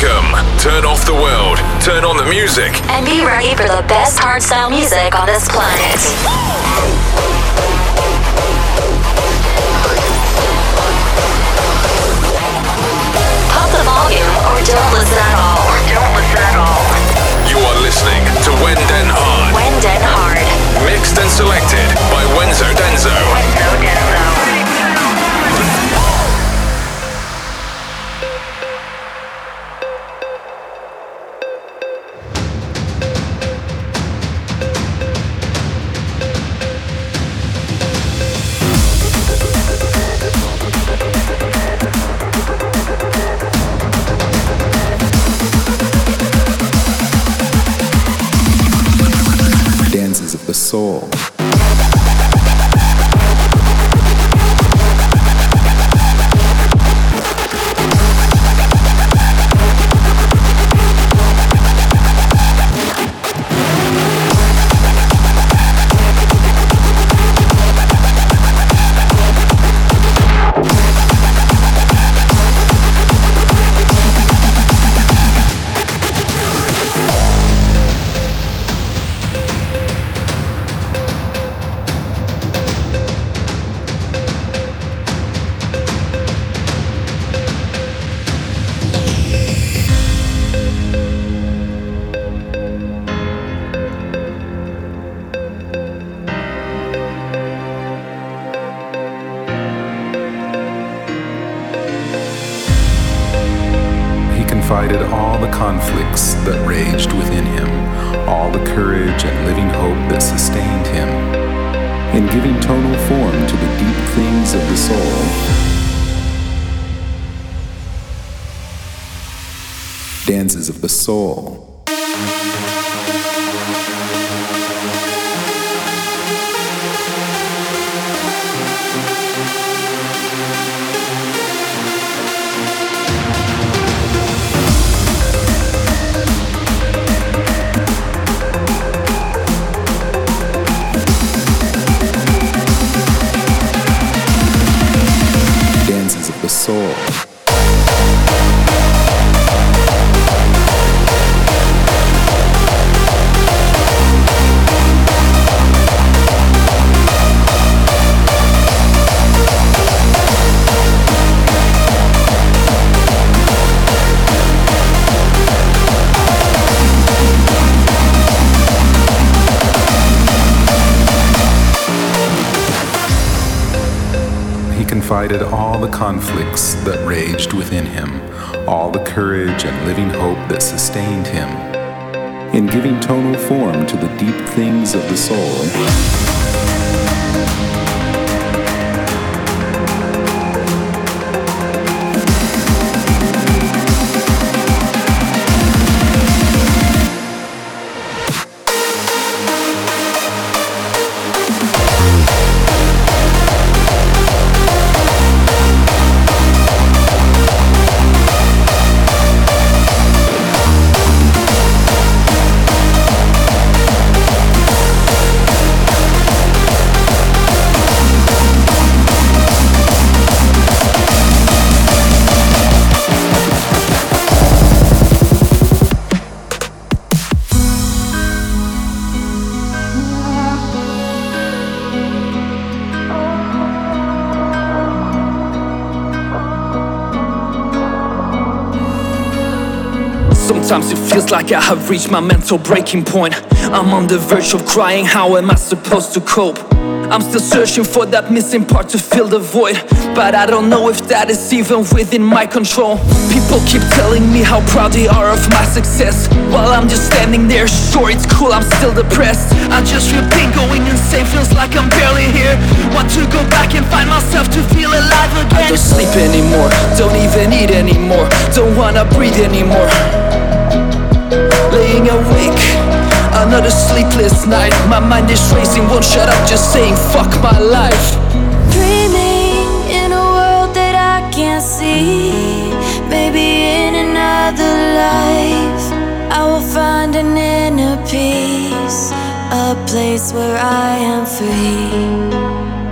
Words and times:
Welcome. 0.00 0.30
Turn 0.62 0.84
off 0.84 1.04
the 1.06 1.14
world, 1.14 1.58
turn 1.82 2.04
on 2.04 2.16
the 2.16 2.26
music, 2.30 2.70
and 2.86 3.04
be 3.04 3.26
ready 3.26 3.56
for 3.58 3.66
the 3.66 3.82
best 3.90 4.16
hardstyle 4.16 4.70
music 4.70 5.10
on 5.18 5.26
this 5.26 5.48
planet. 5.50 5.98
Pop 13.50 13.66
the 13.74 13.82
volume 13.82 14.34
or 14.46 14.62
don't 14.62 14.92
listen 14.94 15.18
at 15.18 15.34
all. 15.34 15.66
Don't 15.90 16.14
listen 16.14 16.42
at 16.46 16.56
all. 16.62 16.86
You 17.50 17.58
are 17.58 17.78
listening 17.82 18.22
to 18.46 18.50
When 18.62 18.78
Den 18.86 19.10
Hard. 19.10 19.50
When 19.50 19.74
Den 19.82 19.98
Hard. 20.14 20.38
Mixed 20.86 21.18
and 21.18 21.26
selected 21.26 21.90
by 22.14 22.22
Wenzo 22.38 22.70
Denzo. 22.78 23.10
Wenzo 23.10 23.66
Denzo. 23.82 24.07
Conflicts 175.98 176.74
that 176.84 177.04
raged 177.04 177.52
within 177.52 177.84
him, 177.84 178.08
all 178.68 178.88
the 178.88 179.02
courage 179.02 179.64
and 179.64 179.88
living 179.88 180.08
hope 180.08 180.38
that 180.48 180.62
sustained 180.62 181.26
him. 181.26 181.48
In 182.54 182.68
giving 182.68 183.00
tonal 183.00 183.36
form 183.36 183.84
to 183.84 183.96
the 183.96 184.06
deep 184.16 184.46
things 184.50 184.94
of 184.94 185.02
the 185.08 185.16
soul, 185.16 185.58
Like 241.30 241.52
I 241.52 241.60
have 241.60 241.90
reached 241.90 242.10
my 242.10 242.20
mental 242.20 242.56
breaking 242.56 243.04
point. 243.04 243.34
I'm 243.68 243.92
on 243.92 244.06
the 244.06 244.16
verge 244.16 244.54
of 244.54 244.64
crying, 244.64 245.04
how 245.04 245.36
am 245.36 245.50
I 245.50 245.56
supposed 245.56 246.14
to 246.14 246.22
cope? 246.22 246.58
I'm 247.12 247.20
still 247.20 247.40
searching 247.40 247.84
for 247.84 248.06
that 248.06 248.32
missing 248.32 248.64
part 248.64 248.88
to 248.90 248.98
fill 248.98 249.28
the 249.28 249.38
void. 249.38 249.76
But 250.16 250.34
I 250.34 250.46
don't 250.46 250.70
know 250.70 250.88
if 250.88 251.06
that 251.08 251.28
is 251.28 251.52
even 251.52 251.80
within 251.92 252.22
my 252.22 252.46
control. 252.46 252.96
People 253.28 253.60
keep 253.68 253.84
telling 253.92 254.24
me 254.32 254.40
how 254.40 254.64
proud 254.72 254.92
they 254.92 255.06
are 255.06 255.28
of 255.28 255.40
my 255.52 255.64
success. 255.68 256.32
While 256.48 256.72
I'm 256.72 256.88
just 256.88 257.12
standing 257.12 257.46
there, 257.46 257.68
sure 257.68 258.08
it's 258.10 258.24
cool, 258.24 258.52
I'm 258.52 258.64
still 258.80 258.94
depressed. 258.94 259.52
I 259.68 259.84
just 259.84 260.08
feel 260.08 260.24
pain 260.32 260.48
going 260.56 260.80
insane, 260.88 261.26
feels 261.28 261.52
like 261.52 261.76
I'm 261.76 261.92
barely 261.92 262.32
here. 262.32 262.56
Want 262.96 263.12
to 263.20 263.22
go 263.28 263.44
back 263.52 263.76
and 263.76 263.84
find 263.92 264.08
myself 264.08 264.48
to 264.56 264.60
feel 264.72 264.88
alive 264.88 265.32
again. 265.44 265.60
I 265.60 265.68
don't 265.68 265.76
sleep 265.76 266.12
anymore, 266.16 266.72
don't 266.96 267.16
even 267.20 267.52
eat 267.52 267.70
anymore 267.70 268.28
Don't 268.56 268.76
wanna 268.76 269.04
breathe 269.04 269.36
anymore 269.36 269.88
laying 271.98 272.10
awake. 272.10 272.64
Another 273.32 273.70
sleepless 273.70 274.46
night. 274.46 274.72
My 274.88 275.00
mind 275.00 275.30
is 275.30 275.40
racing, 275.54 275.84
won't 275.88 276.04
shut 276.04 276.28
up. 276.28 276.48
Just 276.48 276.72
saying 276.72 276.94
fuck 277.12 277.30
my 277.42 277.58
life. 277.58 278.06
Dreaming 278.72 279.90
in 279.90 280.12
a 280.12 280.24
world 280.36 280.74
that 280.74 280.94
I 280.94 281.30
can't 281.30 281.62
see. 281.62 282.72
Maybe 283.08 283.64
in 283.84 283.94
another 283.94 284.74
life 285.04 285.84
I 286.30 286.44
will 286.44 286.66
find 286.74 287.14
an 287.14 287.36
inner 287.36 287.96
peace. 288.06 289.12
A 289.50 289.74
place 289.86 290.32
where 290.32 290.58
I 290.58 290.98
am 290.98 291.24
free. 291.26 292.38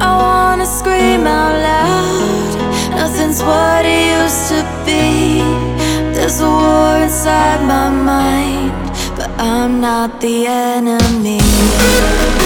I 0.00 0.11
wanna 0.23 0.67
scream 0.67 1.26
out 1.26 1.55
loud. 1.70 2.53
Nothing's 2.97 3.43
what 3.43 3.85
it 3.85 4.23
used 4.23 4.49
to 4.53 4.61
be. 4.85 5.43
There's 6.14 6.41
a 6.41 6.49
war 6.49 6.97
inside 7.05 7.61
my 7.67 7.91
mind, 7.91 8.73
I'm 9.46 9.81
not 9.81 10.20
the 10.20 10.46
enemy. 10.46 12.45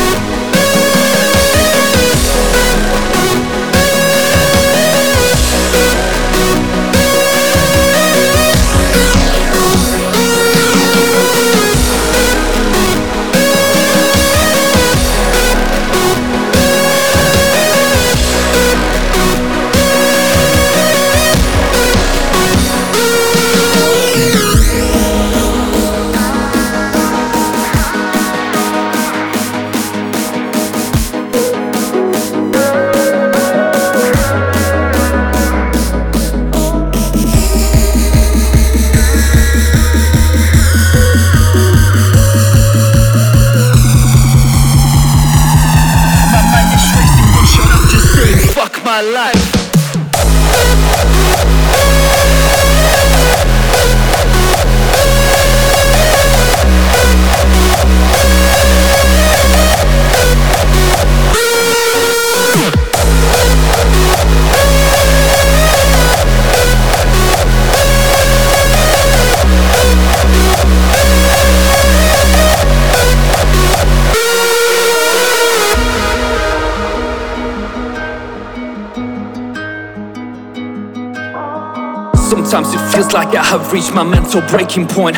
Sometimes 82.51 82.75
it 82.75 82.93
feels 82.93 83.13
like 83.13 83.29
I 83.37 83.45
have 83.45 83.73
reached 83.73 83.95
my 83.95 84.03
mental 84.03 84.41
breaking 84.41 84.89
point. 84.89 85.17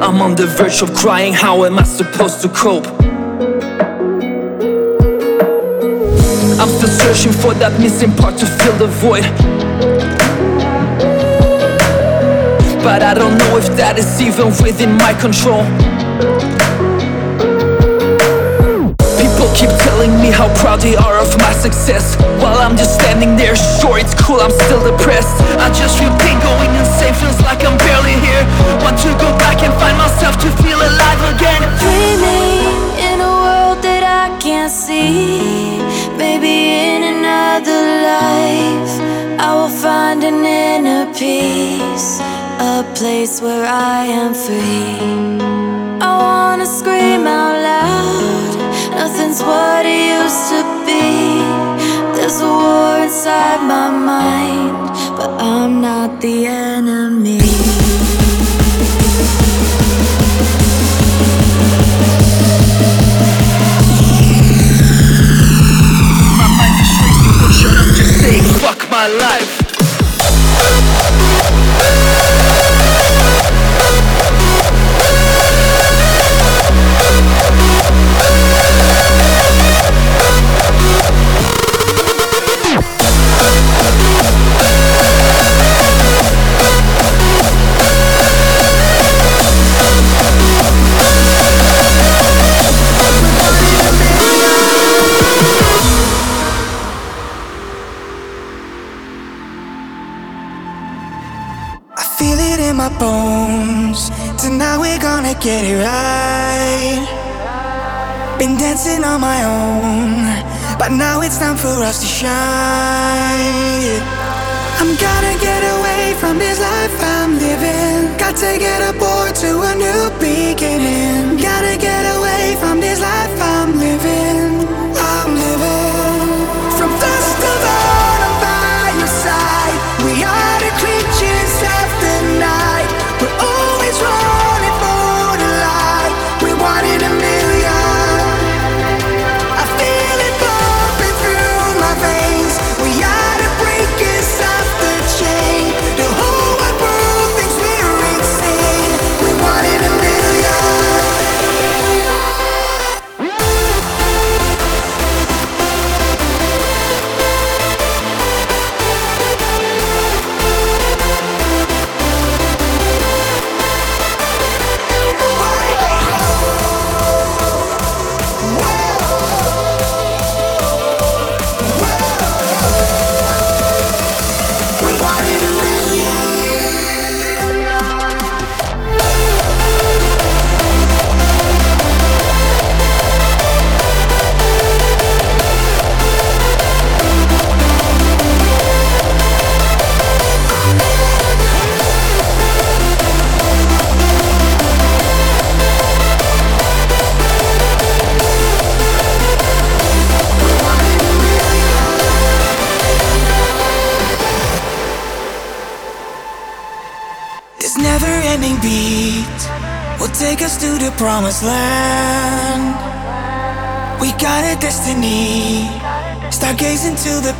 I'm 0.00 0.22
on 0.22 0.34
the 0.34 0.46
verge 0.46 0.80
of 0.80 0.94
crying, 0.94 1.34
how 1.34 1.62
am 1.66 1.78
I 1.78 1.82
supposed 1.82 2.40
to 2.40 2.48
cope? 2.48 2.86
I'm 6.58 6.70
still 6.70 6.88
searching 6.88 7.32
for 7.32 7.52
that 7.52 7.78
missing 7.78 8.12
part 8.12 8.38
to 8.38 8.46
fill 8.46 8.78
the 8.78 8.86
void. 8.86 9.24
But 12.82 13.02
I 13.02 13.12
don't 13.12 13.36
know 13.36 13.58
if 13.58 13.66
that 13.76 13.98
is 13.98 14.22
even 14.22 14.54
within 14.64 14.96
my 14.96 15.12
control. 15.20 15.64
People 19.20 19.52
keep 19.54 19.68
telling 19.84 20.12
me 20.22 20.30
how 20.30 20.48
proud 20.56 20.80
they 20.80 20.96
are 20.96 21.20
of 21.20 21.36
my 21.36 21.52
success 21.52 22.16
While 22.56 22.70
I'm 22.70 22.76
just 22.78 22.94
standing 22.94 23.36
there, 23.36 23.54
sure 23.54 23.98
it's 23.98 24.14
cool, 24.14 24.40
I'm 24.40 24.50
still 24.50 24.80
depressed. 24.80 25.36
I 25.60 25.68
just 25.76 26.00
feel 26.00 26.08
pain 26.16 26.40
going 26.40 26.72
insane, 26.72 27.12
feels 27.12 27.36
like 27.44 27.60
I'm 27.60 27.76
barely 27.76 28.16
here. 28.24 28.44
Want 28.80 28.96
to 29.04 29.12
go 29.20 29.28
back 29.36 29.60
and 29.60 29.68
find 29.76 29.92
myself 30.00 30.40
to 30.40 30.48
feel 30.64 30.80
alive 30.80 31.20
again. 31.36 31.60
Dreaming 31.84 32.80
in 32.96 33.20
a 33.20 33.28
world 33.44 33.84
that 33.84 34.04
I 34.08 34.32
can't 34.40 34.72
see. 34.72 35.84
Maybe 36.16 36.72
in 36.80 37.04
another 37.20 37.80
life 38.08 38.92
I 39.36 39.52
will 39.52 39.76
find 39.84 40.24
an 40.24 40.40
inner 40.40 41.12
peace. 41.12 42.24
A 42.56 42.88
place 42.96 43.42
where 43.42 43.66
I 43.68 44.08
am 44.08 44.32
free. 44.32 45.44
I 46.00 46.10
wanna 46.24 46.64
scream 46.64 47.26
out 47.26 47.56
loud 47.68 48.56
Nothing's 48.96 49.42
what 49.42 49.84
it 49.84 50.08
used 50.16 50.48
to 50.52 50.60
be. 50.88 51.85
There's 52.28 52.40
a 52.40 52.48
war 52.48 52.98
inside 53.04 53.62
my 53.68 53.88
mind, 53.88 54.88
but 55.16 55.30
I'm 55.40 55.80
not 55.80 56.20
the 56.20 56.46
enemy. 56.46 57.38
Fuck 68.58 68.90
my 68.90 69.06
mind 69.06 69.55
get 105.46 105.64
it 105.64 105.78
right. 105.78 107.06
Been 108.36 108.56
dancing 108.58 109.04
on 109.04 109.20
my 109.20 109.40
own, 109.44 110.26
but 110.76 110.90
now 110.90 111.20
it's 111.20 111.38
time 111.38 111.56
for 111.56 111.76
us 111.88 112.00
to 112.00 112.08
shine. 112.20 112.26
I'm 114.80 114.92
gonna 115.06 115.36
get 115.48 115.62
away 115.76 116.14
from 116.20 116.38
this 116.38 116.58
life 116.58 116.96
I'm 117.00 117.38
living. 117.38 118.18
Got 118.18 118.34
to 118.44 118.58
get 118.58 118.80
aboard 118.90 119.36
to 119.42 119.50
a 119.70 119.72
new 119.84 120.02
beginning. 120.18 121.38
Gotta 121.38 121.78
get 121.78 122.04
away 122.16 122.56
from 122.58 122.80
this 122.80 122.98
life 122.98 123.40
I'm 123.40 123.78
living. 123.78 124.75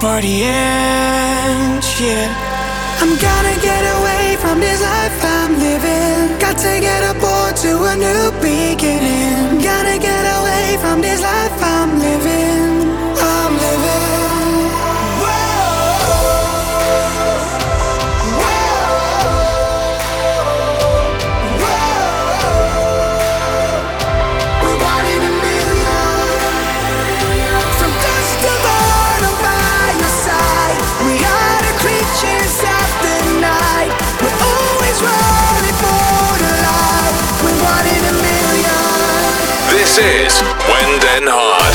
Party 0.07 0.45
ends. 0.45 0.66
Is 39.99 40.43
Wenden 40.69 41.27
Hard. 41.27 41.66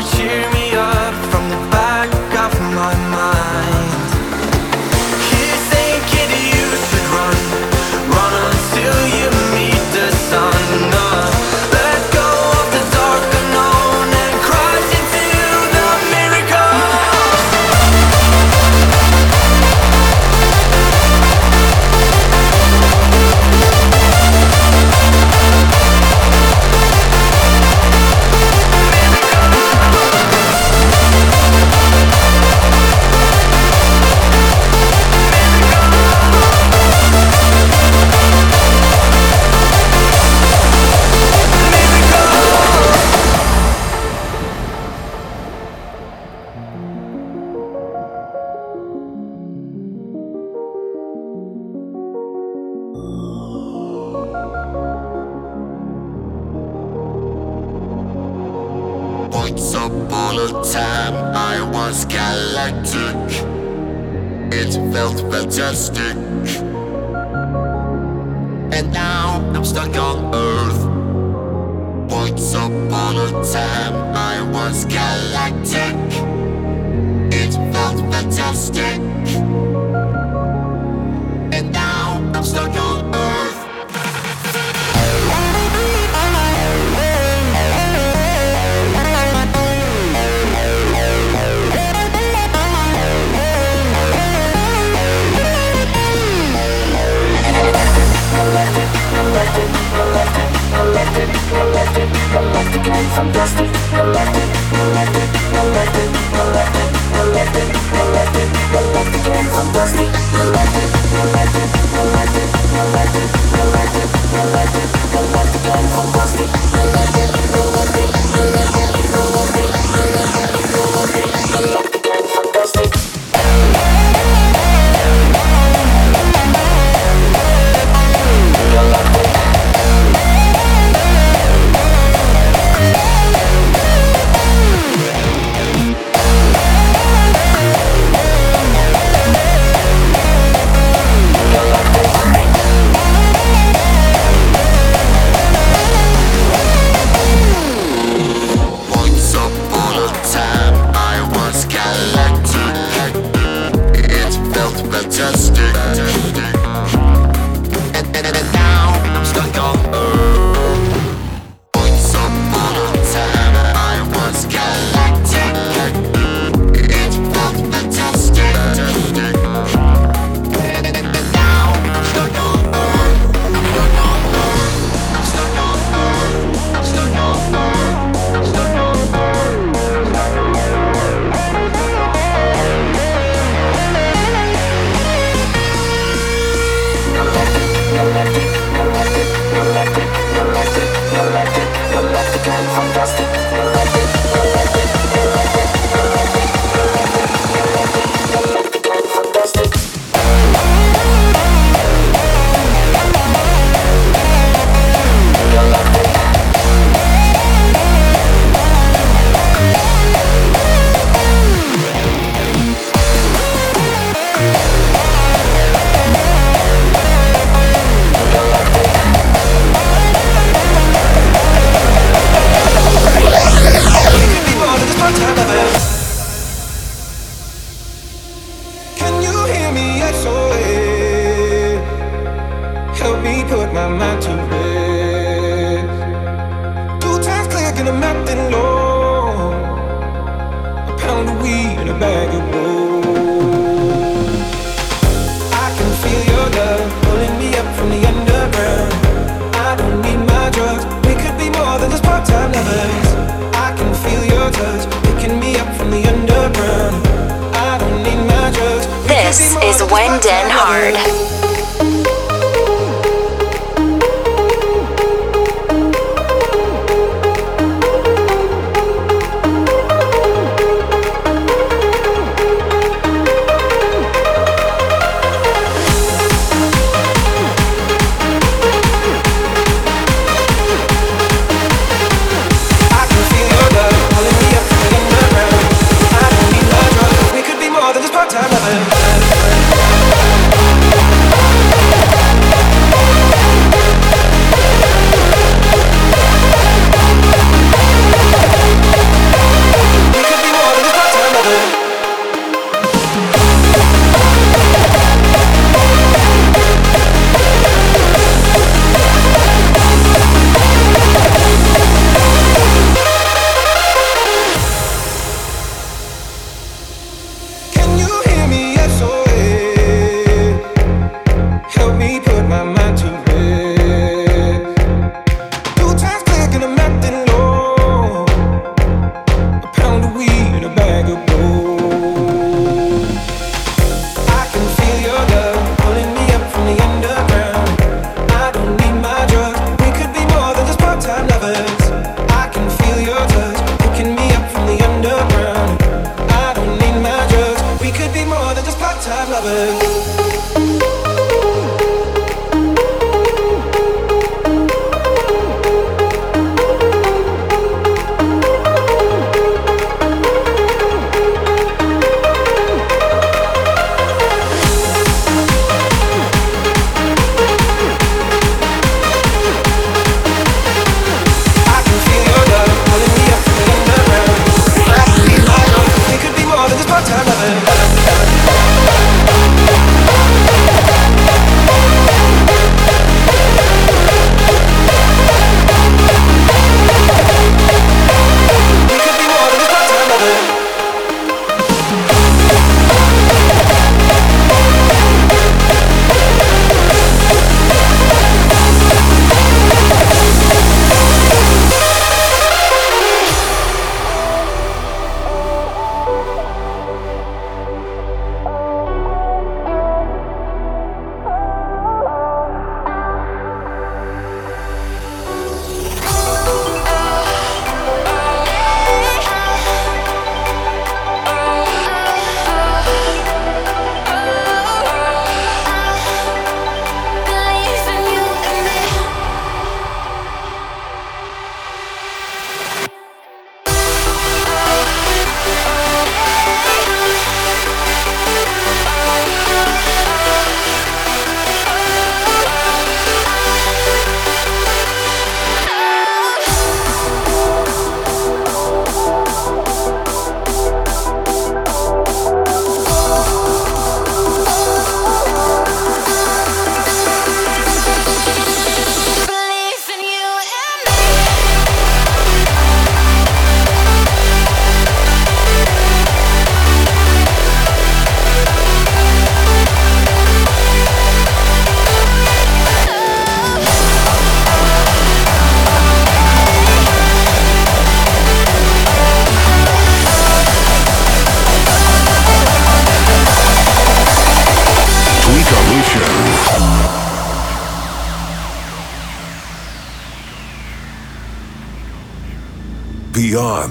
Part-time 0.00 0.72
loving 0.72 1.69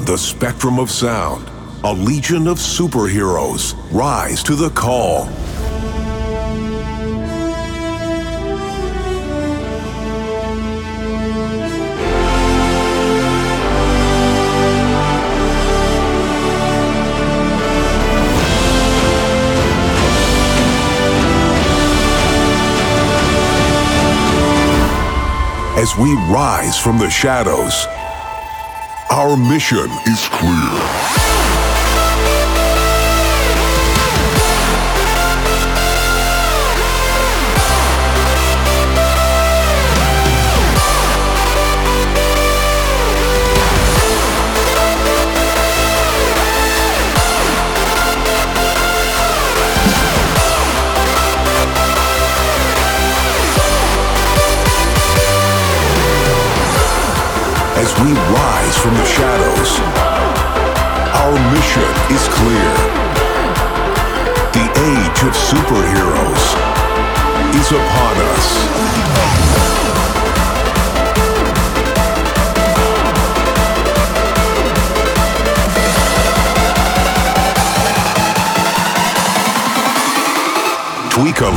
the 0.09 0.17
spectrum 0.17 0.79
of 0.79 0.89
sound, 0.89 1.47
a 1.83 1.93
legion 1.93 2.47
of 2.47 2.57
superheroes 2.57 3.75
rise 3.91 4.41
to 4.41 4.55
the 4.55 4.71
call. 4.71 5.27
As 25.77 25.95
we 25.99 26.15
rise 26.33 26.79
from 26.79 26.97
the 26.97 27.11
shadows, 27.11 27.85
our 29.11 29.35
mission 29.35 29.89
is 30.05 30.27
clear. 30.29 31.48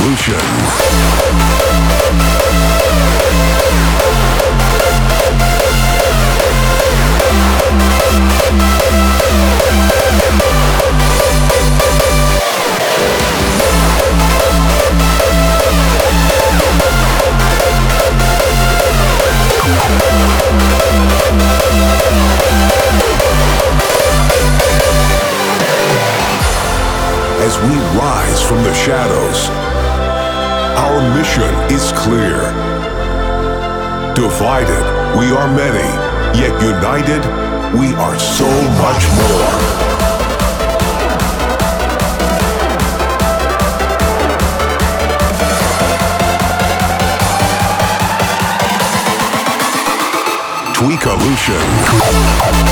As 0.05 1.42
we 35.23 35.31
are 35.31 35.47
many, 35.55 35.87
yet 36.37 36.61
united, 36.61 37.23
we 37.79 37.93
are 37.95 38.19
so 38.19 38.49
much 38.83 39.07
more. 39.15 39.53
Tweakelution. 50.73 52.63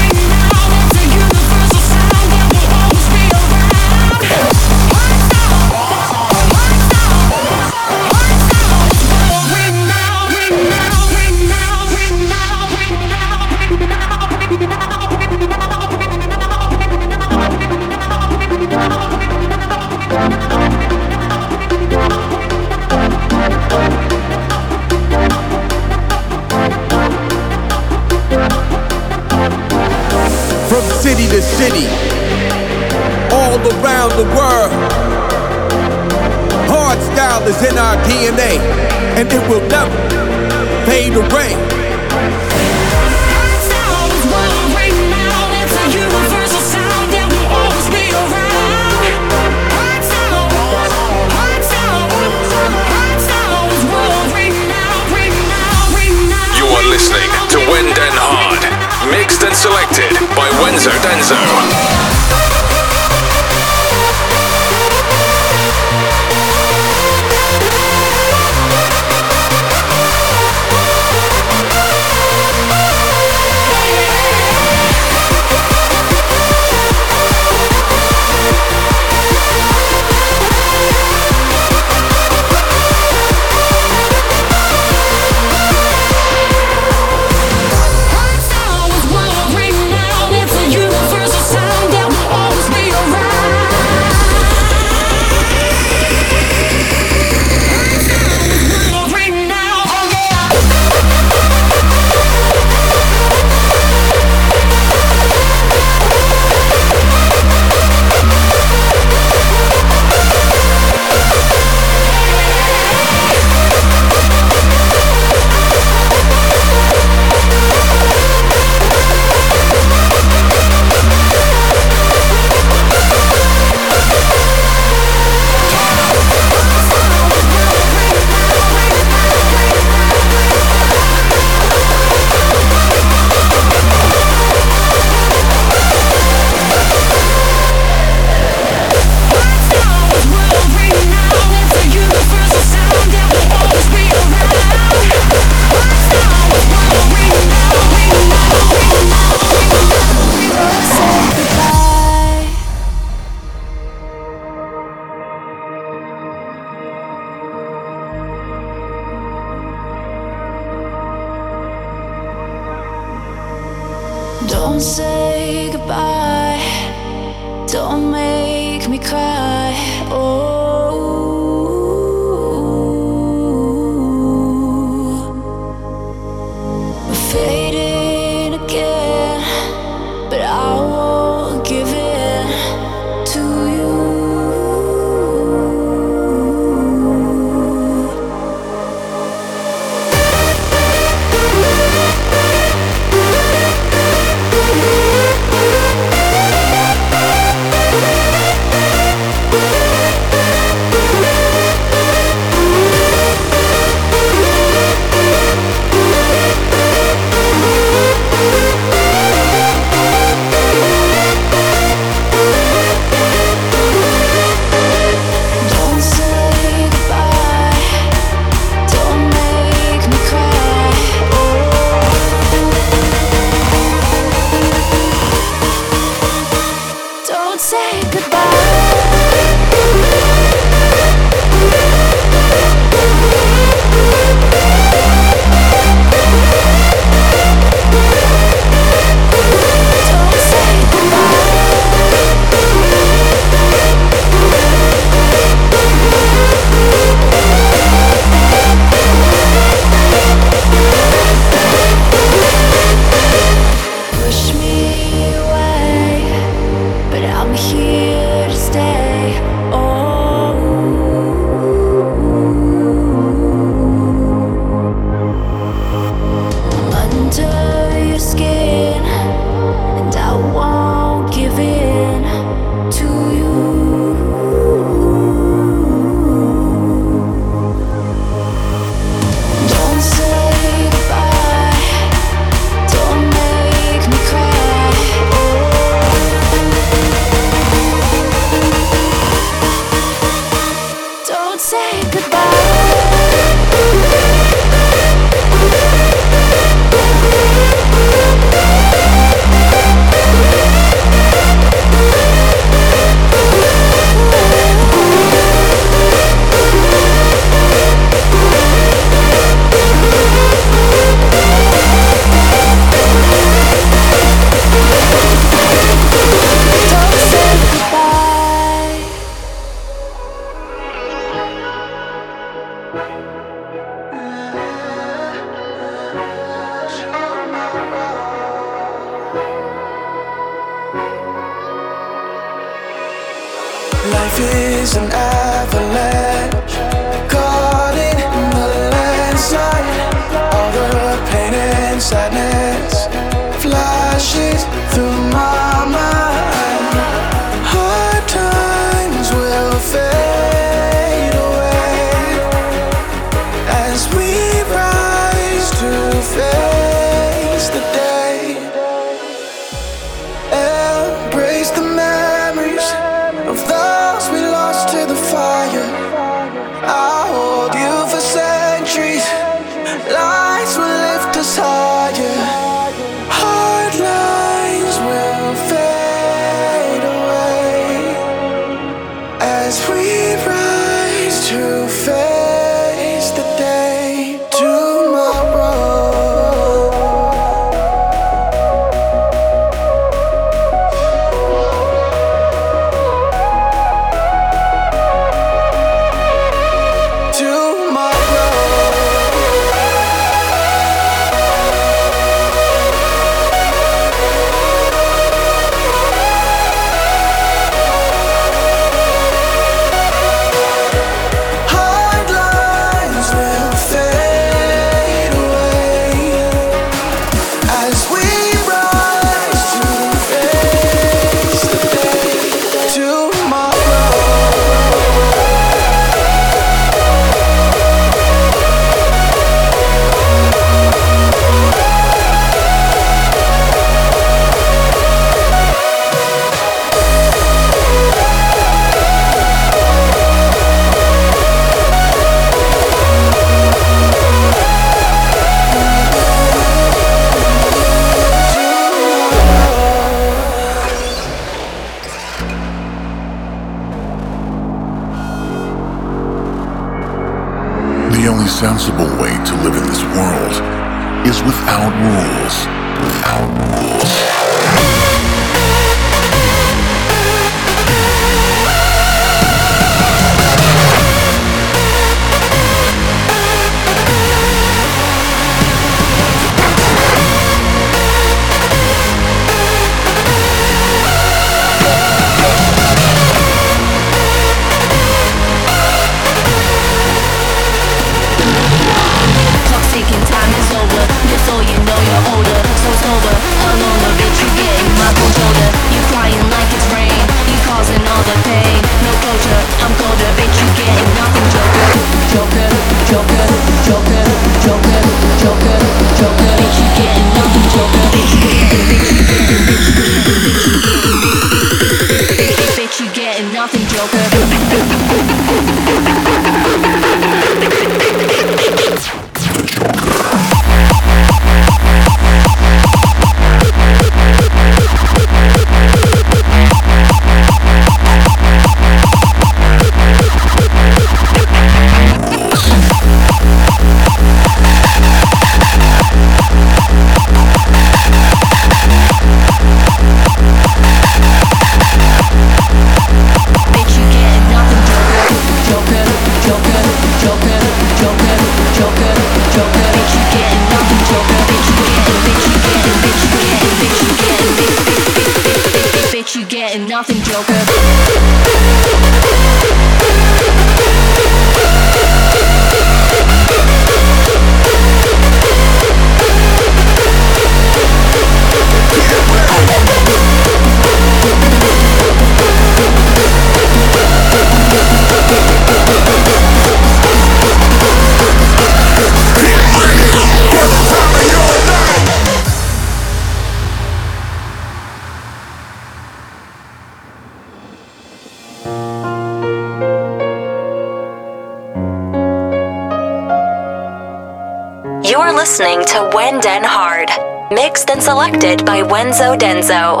mixed 597.76 597.90
and 597.90 598.02
selected 598.02 598.64
by 598.64 598.80
Wenzo 598.80 599.36
Denzo. 599.36 600.00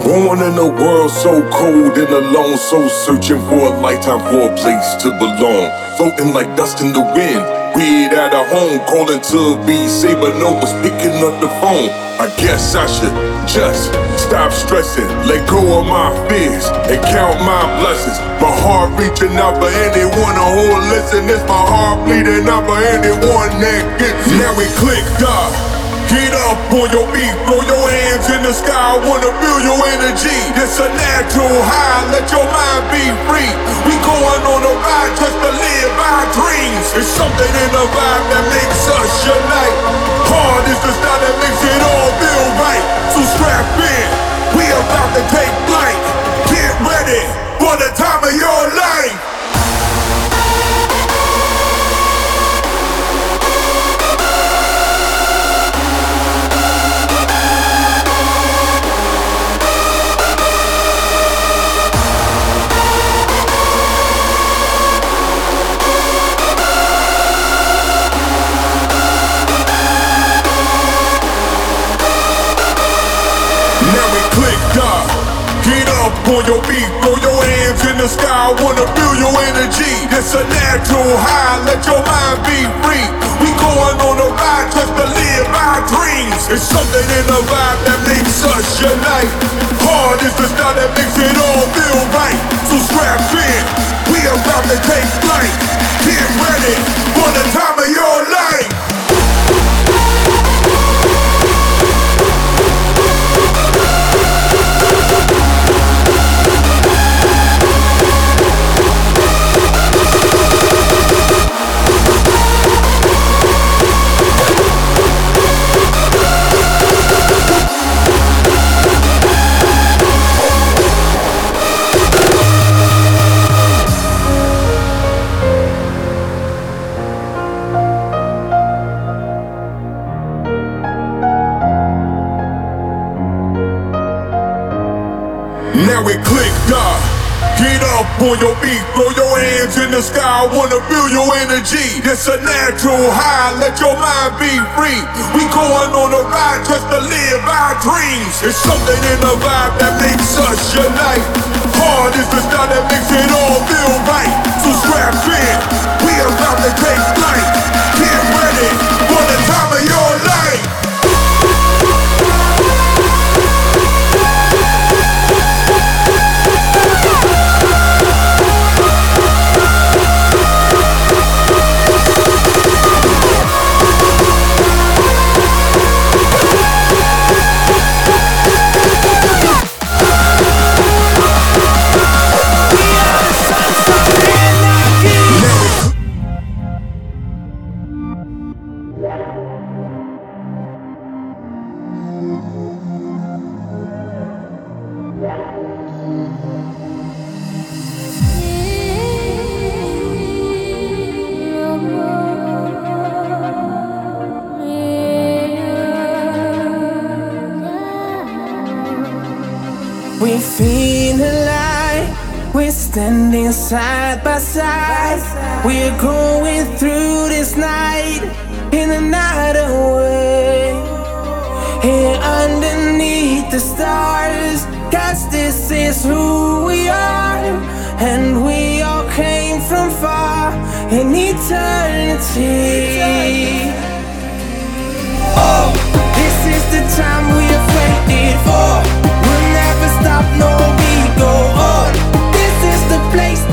Born 0.00 0.40
in 0.40 0.56
a 0.56 0.68
world 0.80 1.10
so 1.10 1.44
cold 1.52 1.98
and 2.00 2.08
alone, 2.08 2.56
so 2.56 2.88
searching 2.88 3.40
for 3.44 3.68
a 3.68 3.80
lifetime 3.84 4.24
for 4.32 4.48
a 4.48 4.56
place 4.56 4.96
to 5.04 5.12
belong. 5.20 5.68
Floating 5.98 6.32
like 6.32 6.48
dust 6.56 6.80
in 6.80 6.94
the 6.96 7.04
wind, 7.12 7.44
weird 7.76 8.16
at 8.16 8.32
of 8.32 8.48
home, 8.48 8.80
calling 8.88 9.20
to 9.20 9.60
be 9.68 9.84
but 10.16 10.32
no 10.40 10.56
one's 10.56 10.72
picking 10.80 11.12
up 11.20 11.36
the 11.44 11.52
phone. 11.60 11.92
I 12.16 12.32
guess 12.40 12.74
I 12.74 12.88
should 12.88 13.12
just 13.44 13.92
stop 14.16 14.50
stressing, 14.50 15.04
let 15.28 15.44
go 15.44 15.60
of 15.76 15.84
my 15.84 16.08
fears, 16.32 16.64
and 16.88 16.96
count 17.12 17.36
my 17.44 17.68
blessings. 17.84 18.16
My 18.40 18.48
heart 18.64 18.96
reaching 18.96 19.36
out 19.36 19.60
for 19.60 19.68
anyone 19.68 20.36
who 20.40 20.72
will 20.72 20.86
listen. 20.88 21.28
It's 21.28 21.44
my 21.44 21.64
heart 21.68 22.00
bleeding 22.08 22.48
out 22.48 22.64
for 22.64 22.80
anyone 22.80 23.60
that 23.60 23.84
gets. 24.00 24.24
Now 24.40 24.56
we 24.56 24.64
clicked 24.80 25.20
up. 25.20 25.71
Get 26.12 26.36
up 26.36 26.60
on 26.76 26.92
your 26.92 27.08
feet, 27.08 27.32
throw 27.48 27.64
your 27.64 27.86
hands 27.88 28.28
in 28.28 28.44
the 28.44 28.52
sky, 28.52 28.68
I 28.68 29.00
wanna 29.00 29.32
feel 29.40 29.58
your 29.64 29.80
energy. 29.96 30.36
It's 30.60 30.76
a 30.76 30.84
natural 30.92 31.56
high, 31.64 32.04
let 32.12 32.28
your 32.28 32.44
mind 32.52 32.84
be 32.92 33.00
free. 33.24 33.48
We 33.88 33.96
going 34.04 34.44
on 34.44 34.60
a 34.60 34.74
ride 34.76 35.16
just 35.16 35.32
to 35.40 35.50
live 35.56 35.94
our 35.96 36.28
dreams. 36.36 36.84
It's 37.00 37.08
something 37.16 37.48
in 37.48 37.70
the 37.72 37.86
vibe 37.96 38.24
that 38.28 38.44
makes 38.44 38.82
us 38.92 39.12
unite. 39.24 39.76
Hard 40.28 40.68
is 40.68 40.80
the 40.84 40.92
style 41.00 41.16
that 41.16 41.36
makes 41.40 41.62
it 41.64 41.80
all 41.80 42.10
feel 42.20 42.46
right. 42.60 42.84
So 43.16 43.20
strap 43.32 43.64
in, 43.80 44.08
we 44.52 44.68
about 44.68 45.16
to 45.16 45.22
take 45.32 45.54
flight. 45.64 45.96
Get 46.52 46.76
ready 46.92 47.24
for 47.56 47.72
the 47.80 47.88
time 47.96 48.20
of 48.20 48.36
your 48.36 48.61
It's 142.22 142.30
a 142.30 142.38
natural 142.38 143.10
high, 143.10 143.50
let 143.58 143.80
your 143.80 143.98
mind 143.98 144.38
be 144.38 144.54
free. 144.78 145.02
We 145.34 145.42
going 145.50 145.90
on 145.90 146.14
a 146.14 146.22
ride 146.30 146.62
just 146.62 146.86
to 146.86 147.00
live 147.02 147.42
our 147.50 147.74
dreams. 147.82 148.46
It's 148.46 148.62
something 148.62 149.02
in 149.10 149.18
the 149.26 149.34
vibe 149.42 149.74
that 149.82 149.98
makes 149.98 150.38
us 150.38 150.70
unite. 150.70 151.41
Standing 212.92 213.52
side 213.52 214.22
by 214.22 214.36
side, 214.36 215.64
we're 215.64 215.96
going 215.98 216.76
through 216.76 217.30
this 217.30 217.56
night 217.56 218.20
in 218.70 218.90
another 218.90 219.96
way. 219.96 220.76
Here 221.80 222.18
underneath 222.20 223.50
the 223.50 223.60
stars, 223.60 224.66
cause 224.92 225.26
this 225.30 225.70
is 225.70 226.04
who 226.04 226.66
we 226.66 226.90
are, 226.90 227.40
and 227.96 228.44
we 228.44 228.82
all 228.82 229.08
came 229.12 229.62
from 229.62 229.88
far 229.88 230.52
in 230.92 231.14
eternity. 231.14 232.52
Oh, 235.32 235.72
this 236.20 236.38
is 236.56 236.62
the 236.76 236.82
time 237.02 237.24
we 237.38 237.44
have 237.56 237.68
waited 237.72 238.36
for. 238.44 238.84
We'll 239.24 239.48
never 239.56 239.88
stop, 239.96 240.26
no, 240.36 240.52
we 240.76 240.92
go 241.18 241.51
place 243.12 243.51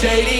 shady 0.00 0.39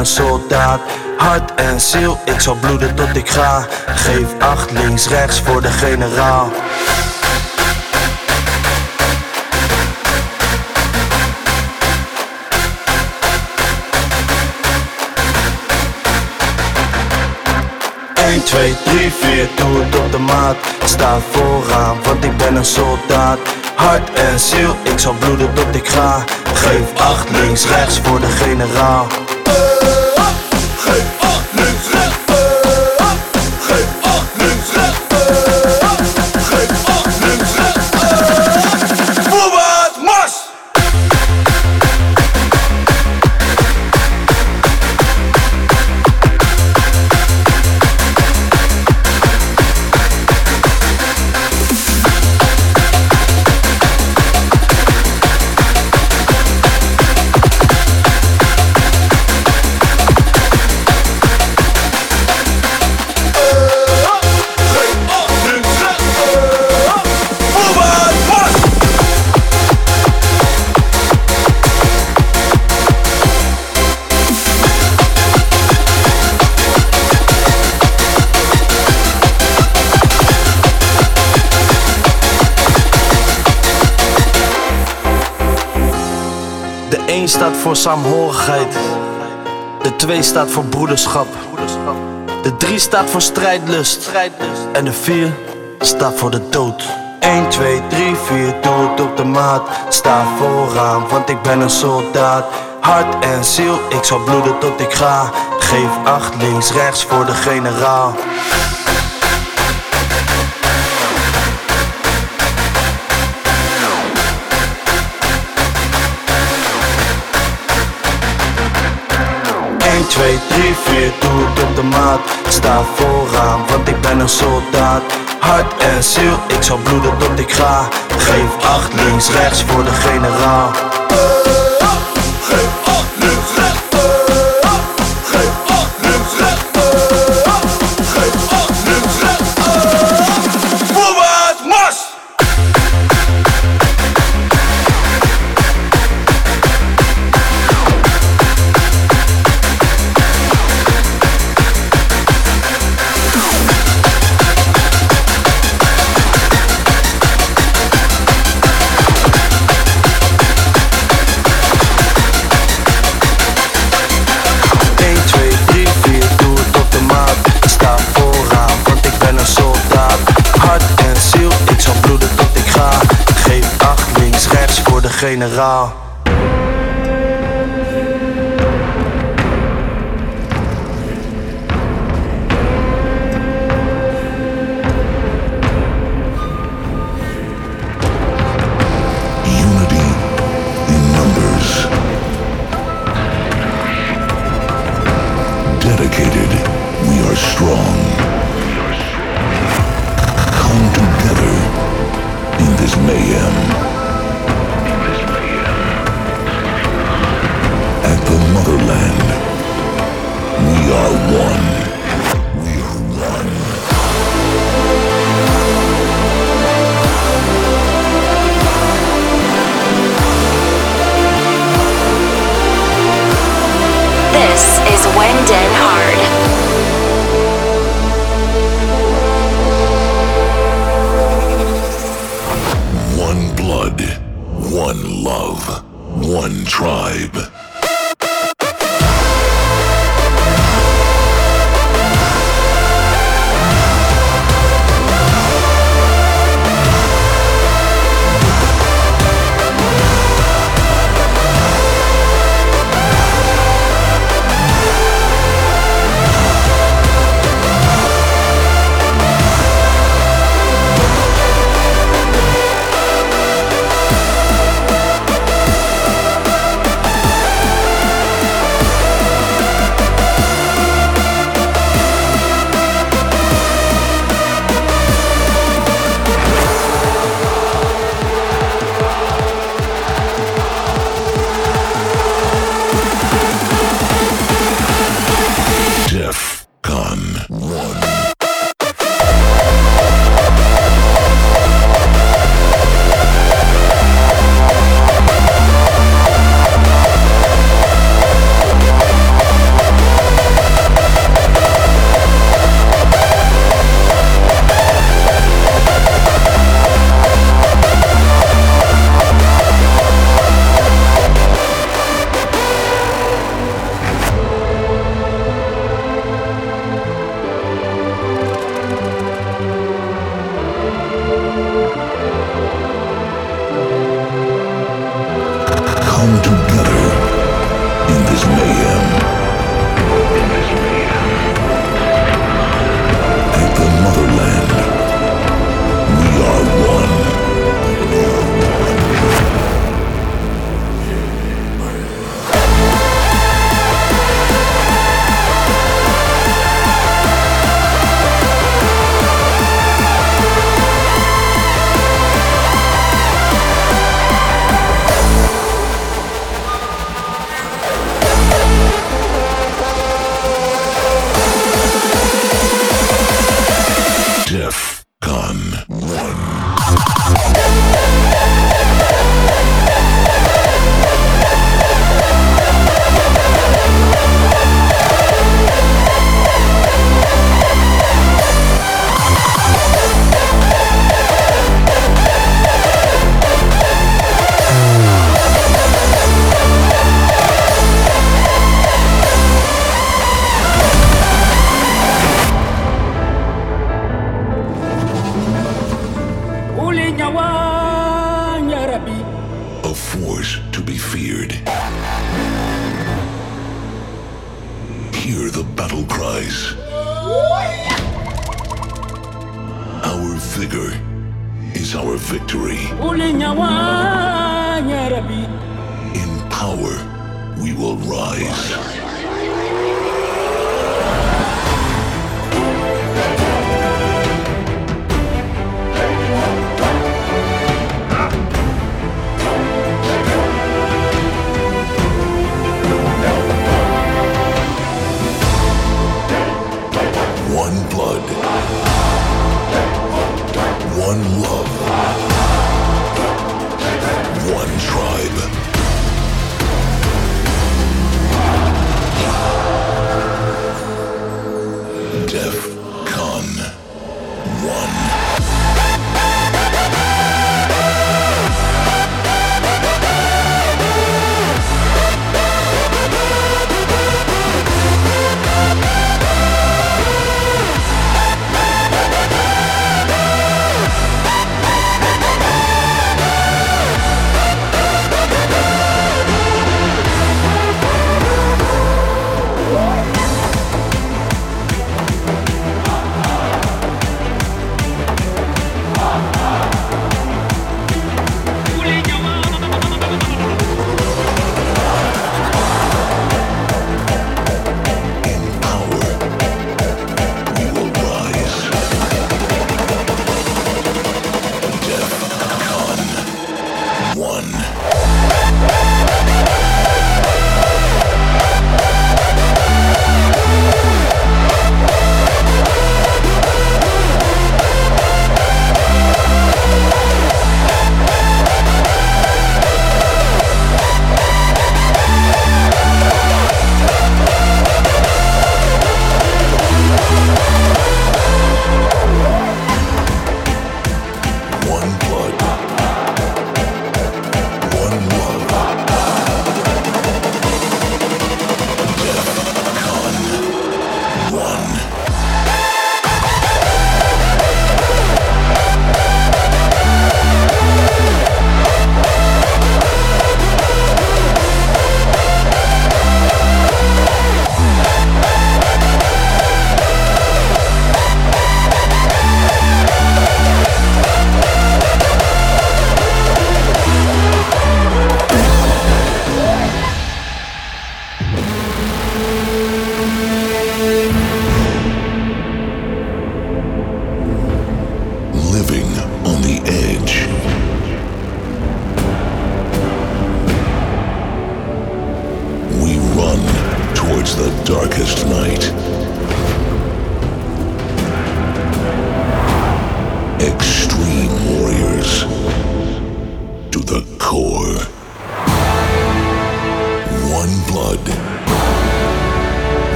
een 0.00 0.06
soldaat. 0.06 0.80
Hart 1.16 1.54
en 1.54 1.80
ziel, 1.80 2.18
ik 2.24 2.40
zal 2.40 2.54
bloeden 2.54 2.94
tot 2.94 3.16
ik 3.16 3.30
ga. 3.30 3.66
Geef 3.86 4.26
acht 4.38 4.70
links, 4.70 5.08
rechts 5.08 5.40
voor 5.40 5.62
de 5.62 5.70
generaal. 5.70 6.52
Twee, 18.44 18.74
drie, 18.84 19.12
vier, 19.12 19.48
doe 19.56 19.84
het 19.84 19.96
op 19.96 20.12
de 20.12 20.18
maat. 20.18 20.56
Sta 20.84 21.18
vooraan, 21.30 22.02
want 22.02 22.24
ik 22.24 22.36
ben 22.36 22.56
een 22.56 22.64
soldaat. 22.64 23.38
Hart 23.74 24.12
en 24.12 24.40
ziel, 24.40 24.76
ik 24.82 24.98
zal 24.98 25.14
bloeden 25.18 25.54
tot 25.54 25.74
ik 25.74 25.88
ga. 25.88 26.24
Geef 26.54 27.00
acht 27.00 27.30
links, 27.30 27.66
rechts 27.66 28.00
voor 28.00 28.20
de 28.20 28.26
generaal. 28.26 29.06
Voor 87.70 87.78
saamhorigheid. 87.78 88.78
De 89.82 89.96
2 89.96 90.22
staat 90.22 90.50
voor 90.50 90.64
broederschap. 90.64 91.26
De 92.42 92.56
3 92.56 92.78
staat 92.78 93.10
voor 93.10 93.20
strijdlust. 93.20 94.10
En 94.72 94.84
de 94.84 94.92
4 94.92 95.32
staat 95.78 96.14
voor 96.14 96.30
de 96.30 96.48
dood. 96.48 96.82
1, 97.20 97.48
2, 97.48 97.82
3, 97.88 98.16
4, 98.16 98.54
doe 98.60 98.72
het 98.72 99.00
op 99.00 99.16
de 99.16 99.24
maat. 99.24 99.68
Sta 99.88 100.24
vooraan, 100.38 101.08
want 101.08 101.28
ik 101.28 101.42
ben 101.42 101.60
een 101.60 101.70
soldaat. 101.70 102.44
Hart 102.80 103.24
en 103.24 103.44
ziel, 103.44 103.78
ik 103.88 104.04
zal 104.04 104.18
bloeden 104.18 104.58
tot 104.58 104.80
ik 104.80 104.92
ga. 104.92 105.30
Geef 105.58 106.04
acht 106.04 106.34
links, 106.42 106.72
rechts 106.72 107.04
voor 107.04 107.26
de 107.26 107.34
generaal. 107.34 108.14
Eén, 120.10 120.16
twee, 120.16 120.38
drie, 120.48 120.74
vier, 120.74 121.12
doe 121.20 121.46
het 121.46 121.62
op 121.62 121.76
de 121.76 121.82
maat. 121.82 122.20
Sta 122.48 122.82
vooraan, 122.94 123.60
want 123.68 123.88
ik 123.88 124.00
ben 124.00 124.20
een 124.20 124.28
soldaat. 124.28 125.02
Hart 125.40 125.82
en 125.82 126.04
ziel, 126.04 126.38
ik 126.48 126.62
zal 126.62 126.78
bloeden 126.78 127.18
tot 127.18 127.38
ik 127.38 127.52
ga. 127.52 127.88
Geef 128.16 128.64
acht 128.64 128.92
links, 128.94 129.30
rechts 129.30 129.62
voor 129.62 129.84
de 129.84 129.90
generaal. 129.90 130.89
Generaal. 175.30 176.09